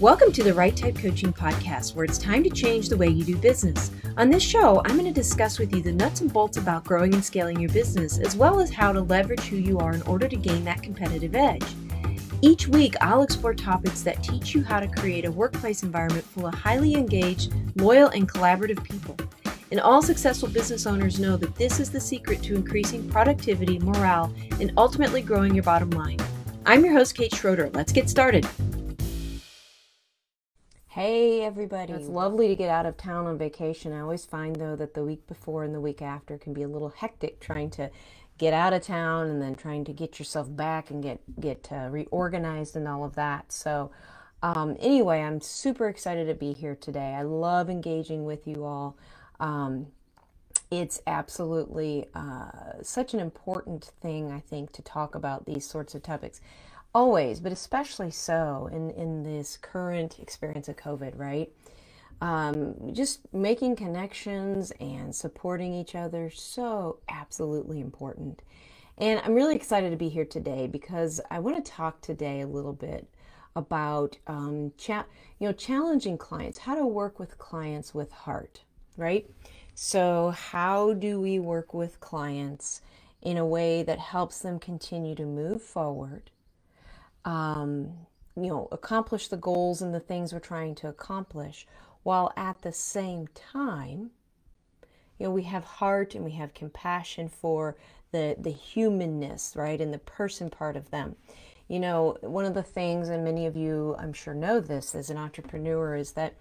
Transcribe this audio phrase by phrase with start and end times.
[0.00, 3.22] Welcome to the Right Type Coaching Podcast, where it's time to change the way you
[3.22, 3.90] do business.
[4.16, 7.12] On this show, I'm going to discuss with you the nuts and bolts about growing
[7.12, 10.26] and scaling your business, as well as how to leverage who you are in order
[10.26, 11.66] to gain that competitive edge.
[12.40, 16.46] Each week, I'll explore topics that teach you how to create a workplace environment full
[16.46, 19.18] of highly engaged, loyal, and collaborative people.
[19.70, 24.34] And all successful business owners know that this is the secret to increasing productivity, morale,
[24.60, 26.20] and ultimately growing your bottom line.
[26.64, 27.68] I'm your host, Kate Schroeder.
[27.74, 28.48] Let's get started.
[30.94, 31.92] Hey, everybody.
[31.92, 33.92] It's lovely to get out of town on vacation.
[33.92, 36.68] I always find, though, that the week before and the week after can be a
[36.68, 37.92] little hectic trying to
[38.38, 41.86] get out of town and then trying to get yourself back and get, get uh,
[41.92, 43.52] reorganized and all of that.
[43.52, 43.92] So,
[44.42, 47.14] um, anyway, I'm super excited to be here today.
[47.14, 48.96] I love engaging with you all.
[49.38, 49.86] Um,
[50.72, 56.02] it's absolutely uh, such an important thing, I think, to talk about these sorts of
[56.02, 56.40] topics.
[56.92, 61.52] Always, but especially so in, in this current experience of COVID, right?
[62.20, 68.42] Um, just making connections and supporting each other, so absolutely important.
[68.98, 72.46] And I'm really excited to be here today because I want to talk today a
[72.46, 73.08] little bit
[73.56, 75.06] about um, cha-
[75.38, 78.62] you know challenging clients, how to work with clients with heart,
[78.96, 79.30] right?
[79.74, 82.82] So, how do we work with clients
[83.22, 86.30] in a way that helps them continue to move forward,
[87.24, 87.92] um,
[88.36, 91.66] you know, accomplish the goals and the things we're trying to accomplish,
[92.02, 94.10] while at the same time,
[95.18, 97.76] you know, we have heart and we have compassion for
[98.12, 101.16] the the humanness, right, and the person part of them.
[101.68, 105.10] You know, one of the things, and many of you, I'm sure, know this as
[105.10, 106.34] an entrepreneur, is that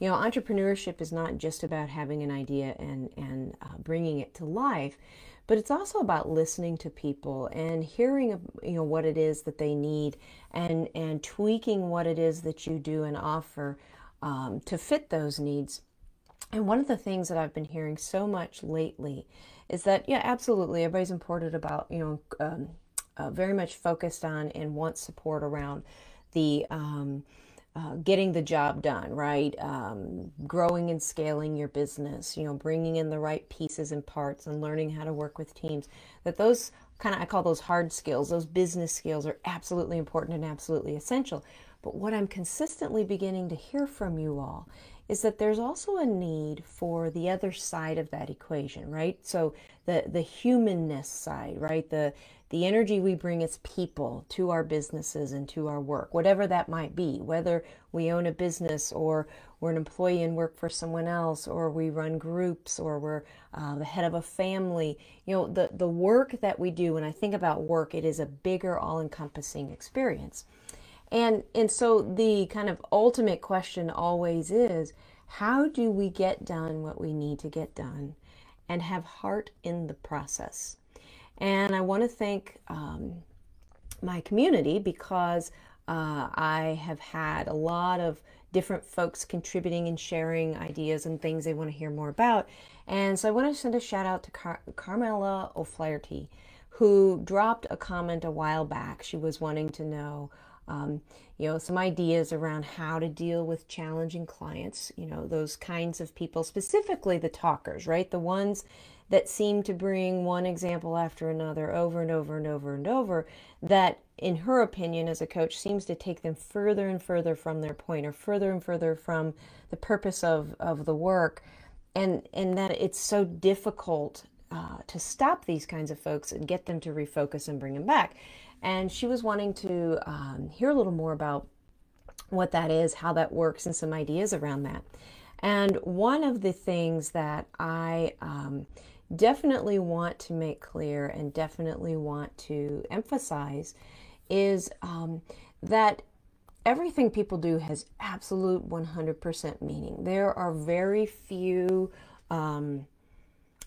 [0.00, 4.34] you know, entrepreneurship is not just about having an idea and and uh, bringing it
[4.34, 4.98] to life,
[5.46, 9.58] but it's also about listening to people and hearing you know what it is that
[9.58, 10.16] they need
[10.52, 13.78] and and tweaking what it is that you do and offer
[14.22, 15.82] um, to fit those needs.
[16.50, 19.26] And one of the things that I've been hearing so much lately
[19.68, 22.68] is that yeah, absolutely, everybody's important about you know um,
[23.16, 25.82] uh, very much focused on and wants support around
[26.32, 27.24] the um,
[27.76, 29.54] uh, getting the job done, right?
[29.58, 34.46] Um, growing and scaling your business, you know, bringing in the right pieces and parts
[34.46, 35.88] and learning how to work with teams.
[36.22, 40.36] That those kind of, I call those hard skills, those business skills are absolutely important
[40.36, 41.44] and absolutely essential.
[41.82, 44.68] But what I'm consistently beginning to hear from you all
[45.08, 49.18] is that there's also a need for the other side of that equation, right?
[49.22, 49.54] So
[49.86, 51.88] the the humanness side, right?
[51.88, 52.12] The
[52.50, 56.68] the energy we bring as people to our businesses and to our work, whatever that
[56.68, 59.26] might be, whether we own a business or
[59.60, 63.22] we're an employee and work for someone else, or we run groups, or we're
[63.54, 64.98] uh, the head of a family.
[65.24, 68.20] You know, the, the work that we do, when I think about work, it is
[68.20, 70.44] a bigger, all encompassing experience.
[71.14, 74.92] And, and so the kind of ultimate question always is
[75.26, 78.16] how do we get done what we need to get done
[78.68, 80.76] and have heart in the process?
[81.38, 83.22] And I want to thank um,
[84.02, 85.52] my community because
[85.86, 88.20] uh, I have had a lot of
[88.52, 92.48] different folks contributing and sharing ideas and things they want to hear more about.
[92.88, 96.28] And so I want to send a shout out to Car- Carmela O'Flaherty,
[96.70, 99.04] who dropped a comment a while back.
[99.04, 100.30] She was wanting to know,
[100.68, 101.00] um,
[101.38, 106.00] you know, some ideas around how to deal with challenging clients, you know, those kinds
[106.00, 108.10] of people, specifically the talkers, right?
[108.10, 108.64] The ones
[109.10, 113.26] that seem to bring one example after another over and over and over and over
[113.62, 117.60] that in her opinion as a coach seems to take them further and further from
[117.60, 119.34] their point or further and further from
[119.70, 121.42] the purpose of, of the work
[121.94, 126.66] and and that it's so difficult uh, to stop these kinds of folks and get
[126.66, 128.14] them to refocus and bring them back
[128.64, 131.46] and she was wanting to um, hear a little more about
[132.30, 134.82] what that is how that works and some ideas around that
[135.40, 138.66] and one of the things that i um,
[139.14, 143.74] definitely want to make clear and definitely want to emphasize
[144.30, 145.20] is um,
[145.62, 146.02] that
[146.64, 150.02] everything people do has absolute 100% meaning.
[150.02, 151.90] There are very few
[152.30, 152.86] um,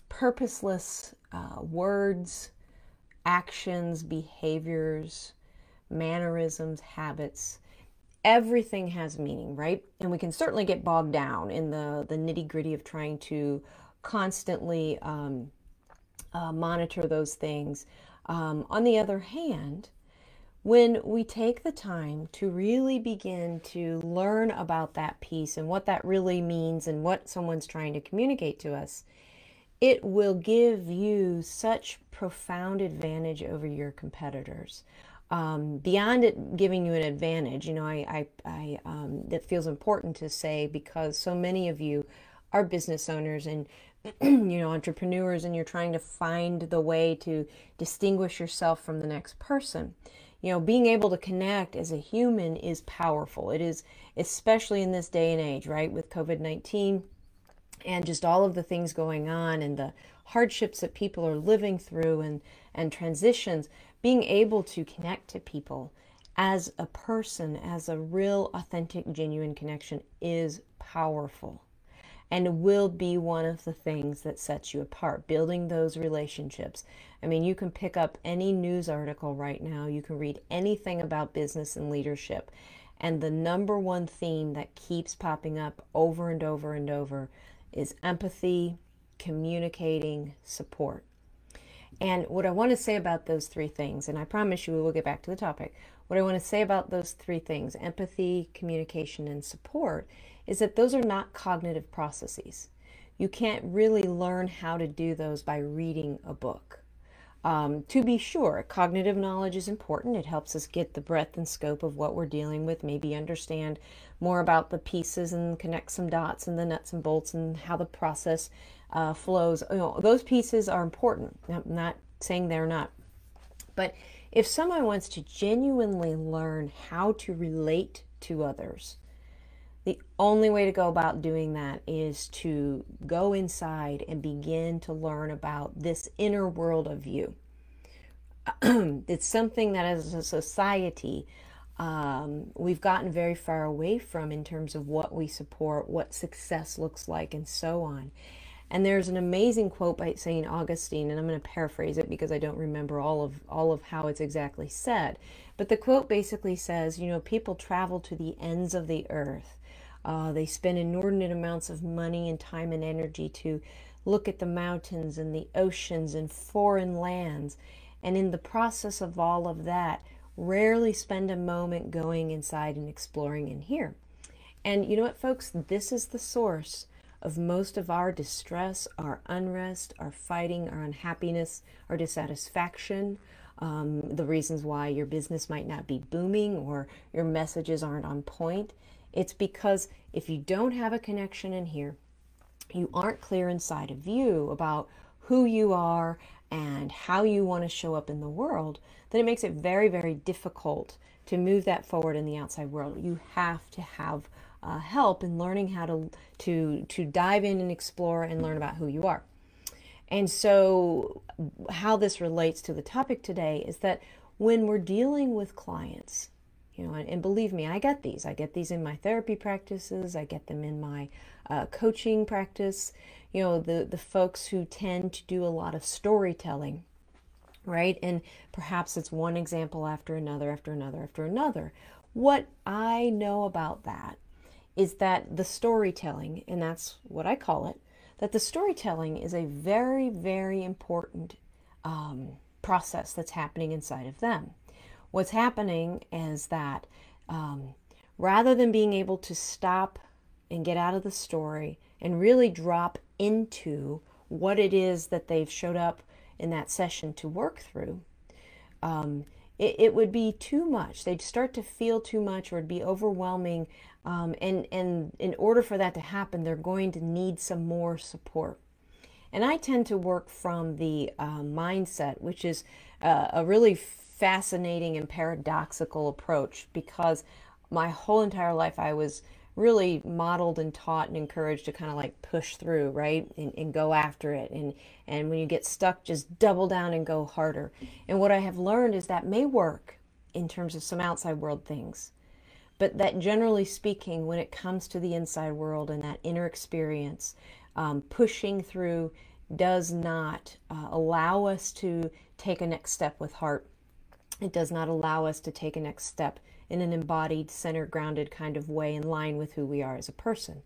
[0.08, 2.50] purposeless uh, words,
[3.28, 5.34] actions, behaviors,
[5.90, 7.58] mannerisms, habits.
[8.24, 9.84] Everything has meaning, right?
[10.00, 13.62] And we can certainly get bogged down in the, the nitty gritty of trying to
[14.00, 15.50] constantly um,
[16.32, 17.84] uh, monitor those things.
[18.26, 19.90] Um, on the other hand,
[20.62, 25.84] when we take the time to really begin to learn about that piece and what
[25.84, 29.04] that really means and what someone's trying to communicate to us,
[29.80, 34.84] it will give you such profound advantage over your competitors.
[35.30, 39.66] um, beyond it giving you an advantage, you know, I, I, I um, that feels
[39.66, 42.06] important to say because so many of you
[42.52, 43.66] are business owners and
[44.22, 47.46] you know entrepreneurs, and you're trying to find the way to
[47.78, 49.94] distinguish yourself from the next person.
[50.40, 53.50] You know, being able to connect as a human is powerful.
[53.50, 53.84] It is
[54.16, 57.02] especially in this day and age, right, with COVID nineteen
[57.84, 59.92] and just all of the things going on and the
[60.24, 62.40] hardships that people are living through and
[62.74, 63.68] and transitions
[64.02, 65.92] being able to connect to people
[66.36, 71.62] as a person, as a real, authentic, genuine connection is powerful
[72.30, 75.26] and will be one of the things that sets you apart.
[75.26, 76.84] Building those relationships.
[77.22, 81.00] I mean, you can pick up any news article right now, you can read anything
[81.00, 82.50] about business and leadership.
[83.00, 87.28] And the number one theme that keeps popping up over and over and over
[87.72, 88.78] is empathy,
[89.18, 91.04] communicating, support.
[92.00, 94.82] And what I want to say about those three things, and I promise you we
[94.82, 95.74] will get back to the topic,
[96.06, 100.08] what I want to say about those three things empathy, communication, and support
[100.46, 102.68] is that those are not cognitive processes.
[103.18, 106.80] You can't really learn how to do those by reading a book.
[107.44, 110.16] Um, to be sure, cognitive knowledge is important.
[110.16, 113.78] It helps us get the breadth and scope of what we're dealing with, maybe understand
[114.20, 117.76] more about the pieces and connect some dots and the nuts and bolts and how
[117.76, 118.50] the process
[118.92, 119.62] uh, flows.
[119.70, 121.38] You know, those pieces are important.
[121.48, 122.90] I'm not saying they're not.
[123.76, 123.94] But
[124.32, 128.96] if someone wants to genuinely learn how to relate to others,
[129.84, 134.92] the only way to go about doing that is to go inside and begin to
[134.92, 137.34] learn about this inner world of you.
[138.62, 141.26] it's something that as a society
[141.78, 146.76] um, we've gotten very far away from in terms of what we support, what success
[146.78, 148.10] looks like, and so on.
[148.70, 150.46] And there's an amazing quote by St.
[150.46, 153.82] Augustine, and I'm going to paraphrase it because I don't remember all of all of
[153.82, 155.18] how it's exactly said.
[155.56, 159.56] But the quote basically says, you know, people travel to the ends of the earth.
[160.08, 163.60] Uh, they spend inordinate amounts of money and time and energy to
[164.06, 167.58] look at the mountains and the oceans and foreign lands.
[168.02, 170.02] And in the process of all of that,
[170.34, 173.94] rarely spend a moment going inside and exploring in here.
[174.64, 175.50] And you know what, folks?
[175.52, 176.86] This is the source
[177.20, 183.18] of most of our distress, our unrest, our fighting, our unhappiness, our dissatisfaction,
[183.58, 188.22] um, the reasons why your business might not be booming or your messages aren't on
[188.22, 188.72] point.
[189.12, 191.96] It's because if you don't have a connection in here,
[192.72, 194.88] you aren't clear inside of you about
[195.20, 196.18] who you are
[196.50, 199.88] and how you want to show up in the world, then it makes it very,
[199.88, 200.96] very difficult
[201.26, 203.02] to move that forward in the outside world.
[203.02, 204.28] You have to have
[204.62, 208.76] uh, help in learning how to to to dive in and explore and learn about
[208.76, 209.22] who you are.
[210.08, 211.22] And so,
[211.70, 214.02] how this relates to the topic today is that
[214.38, 216.30] when we're dealing with clients,
[216.78, 218.24] you know, and, and believe me, I get these.
[218.24, 220.16] I get these in my therapy practices.
[220.16, 221.08] I get them in my
[221.50, 222.92] uh, coaching practice.
[223.32, 226.84] You know, the the folks who tend to do a lot of storytelling
[227.68, 227.98] right?
[228.02, 231.72] And perhaps it's one example after another, after another, after another.
[232.14, 234.18] What I know about that
[234.74, 237.80] is that the storytelling, and that's what I call it,
[238.18, 241.36] that the storytelling is a very, very important
[241.84, 242.30] um,
[242.62, 244.50] process that's happening inside of them.
[245.10, 246.86] What's happening is that
[247.28, 247.74] um,
[248.18, 249.98] rather than being able to stop
[250.50, 255.50] and get out of the story and really drop into what it is that they've
[255.50, 256.02] showed up
[256.38, 258.00] in that session to work through,
[258.82, 259.24] um,
[259.58, 261.04] it, it, would be too much.
[261.04, 263.66] They'd start to feel too much or it'd be overwhelming
[264.04, 267.98] um, and, and in order for that to happen, they're going to need some more
[267.98, 268.58] support.
[269.32, 272.64] And I tend to work from the uh, mindset, which is
[273.02, 273.74] uh, a really
[274.18, 277.24] fascinating and paradoxical approach because
[277.70, 279.22] my whole entire life I was
[279.58, 283.28] really modeled and taught and encouraged to kind of like push through, right?
[283.36, 284.50] And, and go after it.
[284.52, 284.72] And,
[285.06, 287.72] and when you get stuck, just double down and go harder.
[288.06, 289.98] And what I have learned is that may work
[290.32, 292.12] in terms of some outside world things.
[292.78, 297.34] But that generally speaking, when it comes to the inside world and that inner experience,
[297.74, 299.10] um, pushing through
[299.54, 303.66] does not uh, allow us to take a next step with heart.
[304.40, 306.38] It does not allow us to take a next step
[306.70, 310.08] in an embodied, center grounded kind of way in line with who we are as
[310.08, 310.62] a person.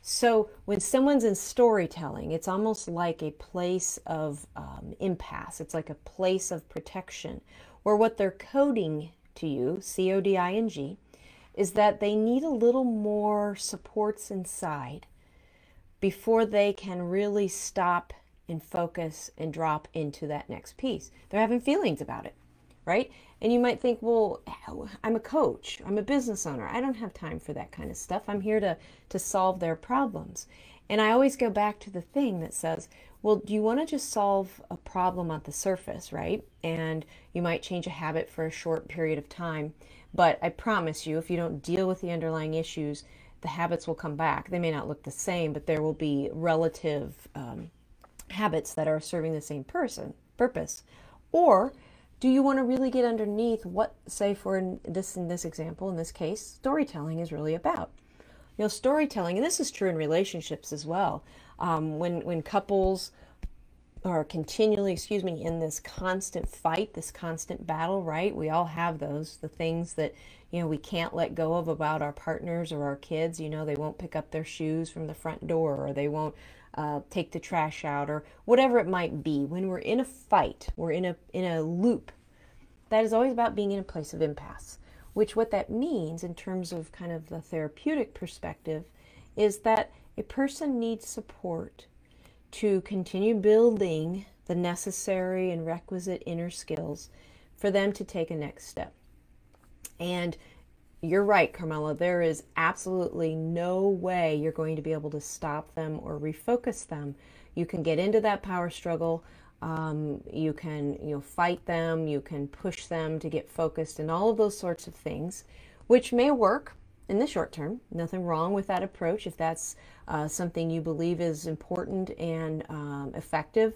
[0.00, 5.60] So when someone's in storytelling, it's almost like a place of um, impasse.
[5.60, 7.40] It's like a place of protection,
[7.82, 10.96] where what they're coding to you, C O D I N G,
[11.54, 15.06] is that they need a little more supports inside
[16.00, 18.12] before they can really stop
[18.48, 21.10] and focus and drop into that next piece.
[21.28, 22.34] They're having feelings about it,
[22.84, 23.10] right?
[23.40, 24.40] And you might think, well,
[25.02, 27.96] I'm a coach, I'm a business owner, I don't have time for that kind of
[27.96, 28.22] stuff.
[28.28, 28.76] I'm here to,
[29.08, 30.46] to solve their problems.
[30.88, 32.88] And I always go back to the thing that says,
[33.22, 36.44] well, do you want to just solve a problem at the surface, right?
[36.62, 39.74] And you might change a habit for a short period of time.
[40.12, 43.04] But I promise you, if you don't deal with the underlying issues,
[43.40, 44.50] the habits will come back.
[44.50, 47.70] They may not look the same, but there will be relative um,
[48.30, 50.82] habits that are serving the same person purpose.
[51.30, 51.72] Or
[52.22, 55.96] do you want to really get underneath what, say, for this in this example, in
[55.96, 57.90] this case, storytelling is really about?
[58.56, 61.24] You know, storytelling, and this is true in relationships as well.
[61.58, 63.10] Um, when when couples
[64.04, 68.36] are continually, excuse me, in this constant fight, this constant battle, right?
[68.36, 70.14] We all have those, the things that,
[70.52, 73.40] you know, we can't let go of about our partners or our kids.
[73.40, 76.34] You know, they won't pick up their shoes from the front door or they won't
[76.74, 79.46] uh, take the trash out or whatever it might be.
[79.46, 82.12] When we're in a fight, we're in a, in a loop.
[82.90, 84.78] That is always about being in a place of impasse,
[85.14, 88.84] which what that means in terms of kind of the therapeutic perspective
[89.36, 91.86] is that a person needs support
[92.50, 97.08] to continue building the necessary and requisite inner skills
[97.56, 98.92] for them to take a next step.
[100.02, 100.36] And
[101.00, 105.72] you're right, Carmela, there is absolutely no way you're going to be able to stop
[105.76, 107.14] them or refocus them.
[107.54, 109.22] You can get into that power struggle.
[109.62, 114.10] Um, you can you know fight them you can push them to get focused and
[114.10, 115.44] all of those sorts of things
[115.86, 116.74] which may work
[117.08, 117.80] in the short term.
[117.92, 119.76] Nothing wrong with that approach if that's
[120.08, 123.74] uh, something you believe is important and um, effective.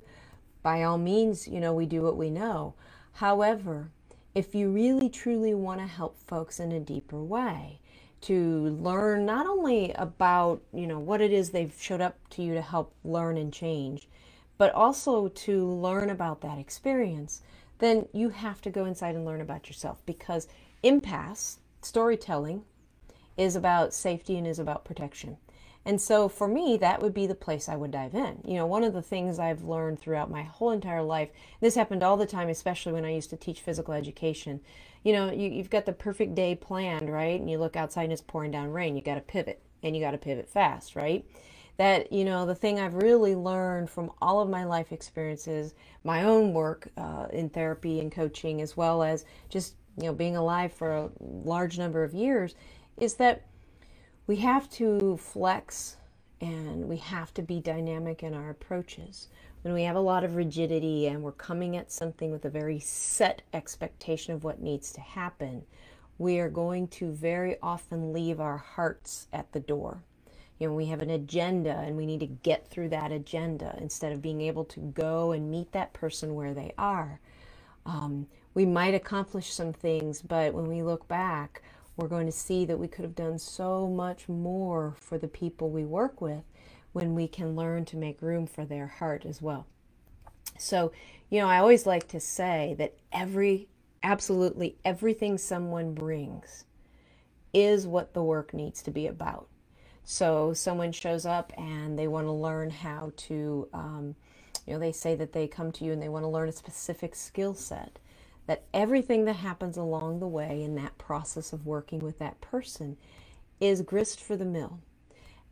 [0.64, 2.75] By all means, you know, we do what we know.
[3.12, 3.90] However,
[4.37, 7.81] if you really truly want to help folks in a deeper way,
[8.21, 12.52] to learn not only about, you know, what it is they've showed up to you
[12.52, 14.11] to help learn and change,
[14.59, 17.40] but also to learn about that experience,
[17.78, 20.49] then you have to go inside and learn about yourself because
[20.83, 22.62] impasse, storytelling,
[23.38, 25.38] is about safety and is about protection.
[25.87, 28.43] And so for me, that would be the place I would dive in.
[28.45, 31.28] You know, one of the things I've learned throughout my whole entire life,
[31.61, 34.61] this happened all the time, especially when I used to teach physical education.
[35.05, 37.38] You know, you, have got the perfect day planned, right?
[37.38, 38.97] And you look outside and it's pouring down rain.
[38.97, 41.25] You got to pivot and you got to pivot fast, right?
[41.76, 46.25] That, you know, the thing I've really learned from all of my life experiences, my
[46.25, 50.73] own work uh, in therapy and coaching, as well as just, you know, being alive
[50.73, 52.57] for a large number of years,
[52.97, 53.45] is that
[54.26, 55.97] we have to flex
[56.40, 59.28] and we have to be dynamic in our approaches.
[59.62, 62.78] When we have a lot of rigidity and we're coming at something with a very
[62.78, 65.64] set expectation of what needs to happen,
[66.18, 70.02] we are going to very often leave our hearts at the door.
[70.59, 74.12] You know, we have an agenda and we need to get through that agenda instead
[74.12, 77.21] of being able to go and meet that person where they are.
[77.85, 81.62] Um, we might accomplish some things, but when we look back,
[81.97, 85.71] we're going to see that we could have done so much more for the people
[85.71, 86.45] we work with
[86.93, 89.67] when we can learn to make room for their heart as well.
[90.59, 90.93] So,
[91.31, 93.69] you know, I always like to say that every,
[94.03, 96.65] absolutely everything someone brings
[97.53, 99.49] is what the work needs to be about.
[100.05, 104.15] So, someone shows up and they want to learn how to, um,
[104.67, 106.53] you know, they say that they come to you and they want to learn a
[106.53, 107.99] specific skill set
[108.47, 112.97] that everything that happens along the way in that process of working with that person
[113.61, 114.81] is grist for the mill.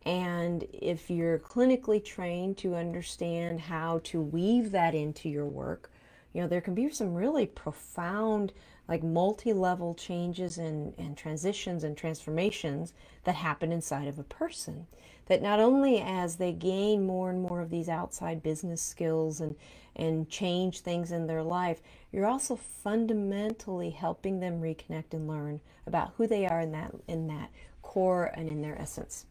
[0.05, 5.91] And if you're clinically trained to understand how to weave that into your work,
[6.31, 8.53] you know, there can be some really profound,
[8.87, 14.85] like multi level changes and, and transitions and transformations that happen inside of a person.
[15.27, 19.55] That not only as they gain more and more of these outside business skills and,
[19.95, 26.13] and change things in their life, you're also fundamentally helping them reconnect and learn about
[26.17, 27.49] who they are in that in that
[27.81, 29.25] core and in their essence.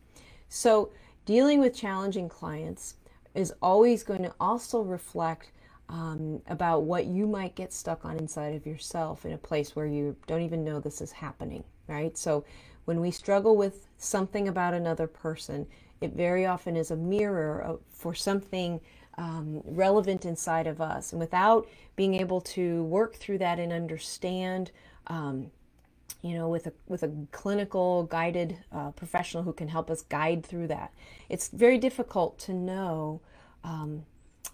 [0.49, 0.91] So
[1.25, 2.95] dealing with challenging clients
[3.35, 5.51] is always going to also reflect
[5.89, 9.87] um, about what you might get stuck on inside of yourself in a place where
[9.87, 12.17] you don't even know this is happening, right?
[12.17, 12.45] So
[12.85, 15.67] when we struggle with something about another person,
[16.05, 18.81] it very often is a mirror for something
[19.17, 21.13] um, relevant inside of us.
[21.13, 24.71] And without being able to work through that and understand,
[25.07, 25.51] um,
[26.23, 30.45] you know, with a with a clinical guided uh, professional who can help us guide
[30.45, 30.93] through that,
[31.29, 33.21] it's very difficult to know
[33.63, 34.05] um,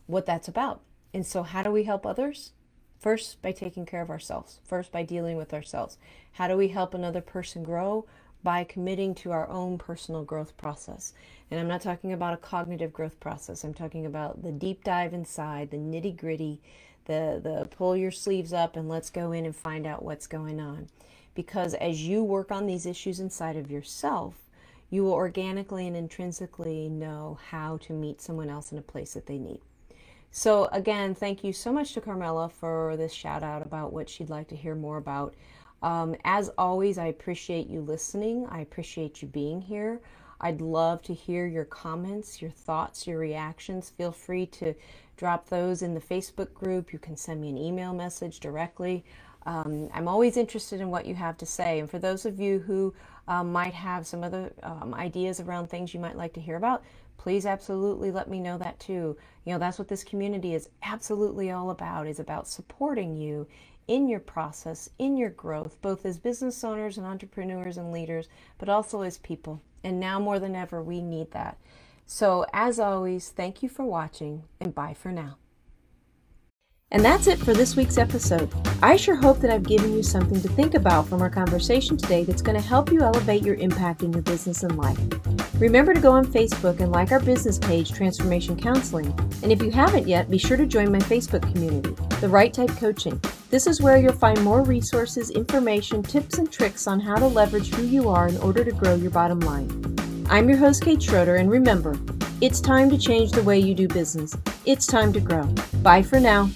[0.07, 0.81] what that's about.
[1.15, 2.53] And so, how do we help others?
[2.99, 4.61] First, by taking care of ourselves.
[4.65, 5.97] First, by dealing with ourselves.
[6.33, 8.07] How do we help another person grow?
[8.43, 11.13] By committing to our own personal growth process.
[11.51, 15.13] And I'm not talking about a cognitive growth process, I'm talking about the deep dive
[15.13, 16.61] inside, the nitty gritty,
[17.07, 20.61] the the pull your sleeves up and let's go in and find out what's going
[20.61, 20.89] on.
[21.35, 24.35] Because as you work on these issues inside of yourself
[24.91, 29.27] you will organically and intrinsically know how to meet someone else in a place that
[29.27, 29.61] they need.
[30.33, 34.31] So again thank you so much to carmela for this shout out about what she'd
[34.31, 35.35] like to hear more about
[35.83, 40.01] um, as always i appreciate you listening i appreciate you being here
[40.41, 43.91] I'd love to hear your comments, your thoughts, your reactions.
[43.91, 44.75] Feel free to
[45.17, 46.93] drop those in the Facebook group.
[46.93, 49.05] You can send me an email message directly.
[49.45, 51.79] Um, I'm always interested in what you have to say.
[51.81, 52.95] And for those of you who
[53.29, 56.83] um, might have some other um, ideas around things you might like to hear about,
[57.19, 59.17] please absolutely let me know that too.
[59.45, 63.47] You know, that's what this community is absolutely all about, is about supporting you
[63.91, 68.69] in your process, in your growth, both as business owners and entrepreneurs and leaders, but
[68.69, 69.61] also as people.
[69.83, 71.59] And now more than ever, we need that.
[72.07, 75.39] So, as always, thank you for watching and bye for now.
[76.93, 78.53] And that's it for this week's episode.
[78.81, 82.23] I sure hope that I've given you something to think about from our conversation today
[82.23, 84.99] that's going to help you elevate your impact in your business and life.
[85.59, 89.13] Remember to go on Facebook and like our business page, Transformation Counseling.
[89.43, 92.71] And if you haven't yet, be sure to join my Facebook community, The Right Type
[92.71, 93.21] Coaching.
[93.51, 97.75] This is where you'll find more resources, information, tips, and tricks on how to leverage
[97.75, 99.69] who you are in order to grow your bottom line.
[100.31, 101.99] I'm your host, Kate Schroeder, and remember,
[102.41, 104.37] it's time to change the way you do business.
[104.67, 105.53] It's time to grow.
[105.83, 106.49] Bye for now.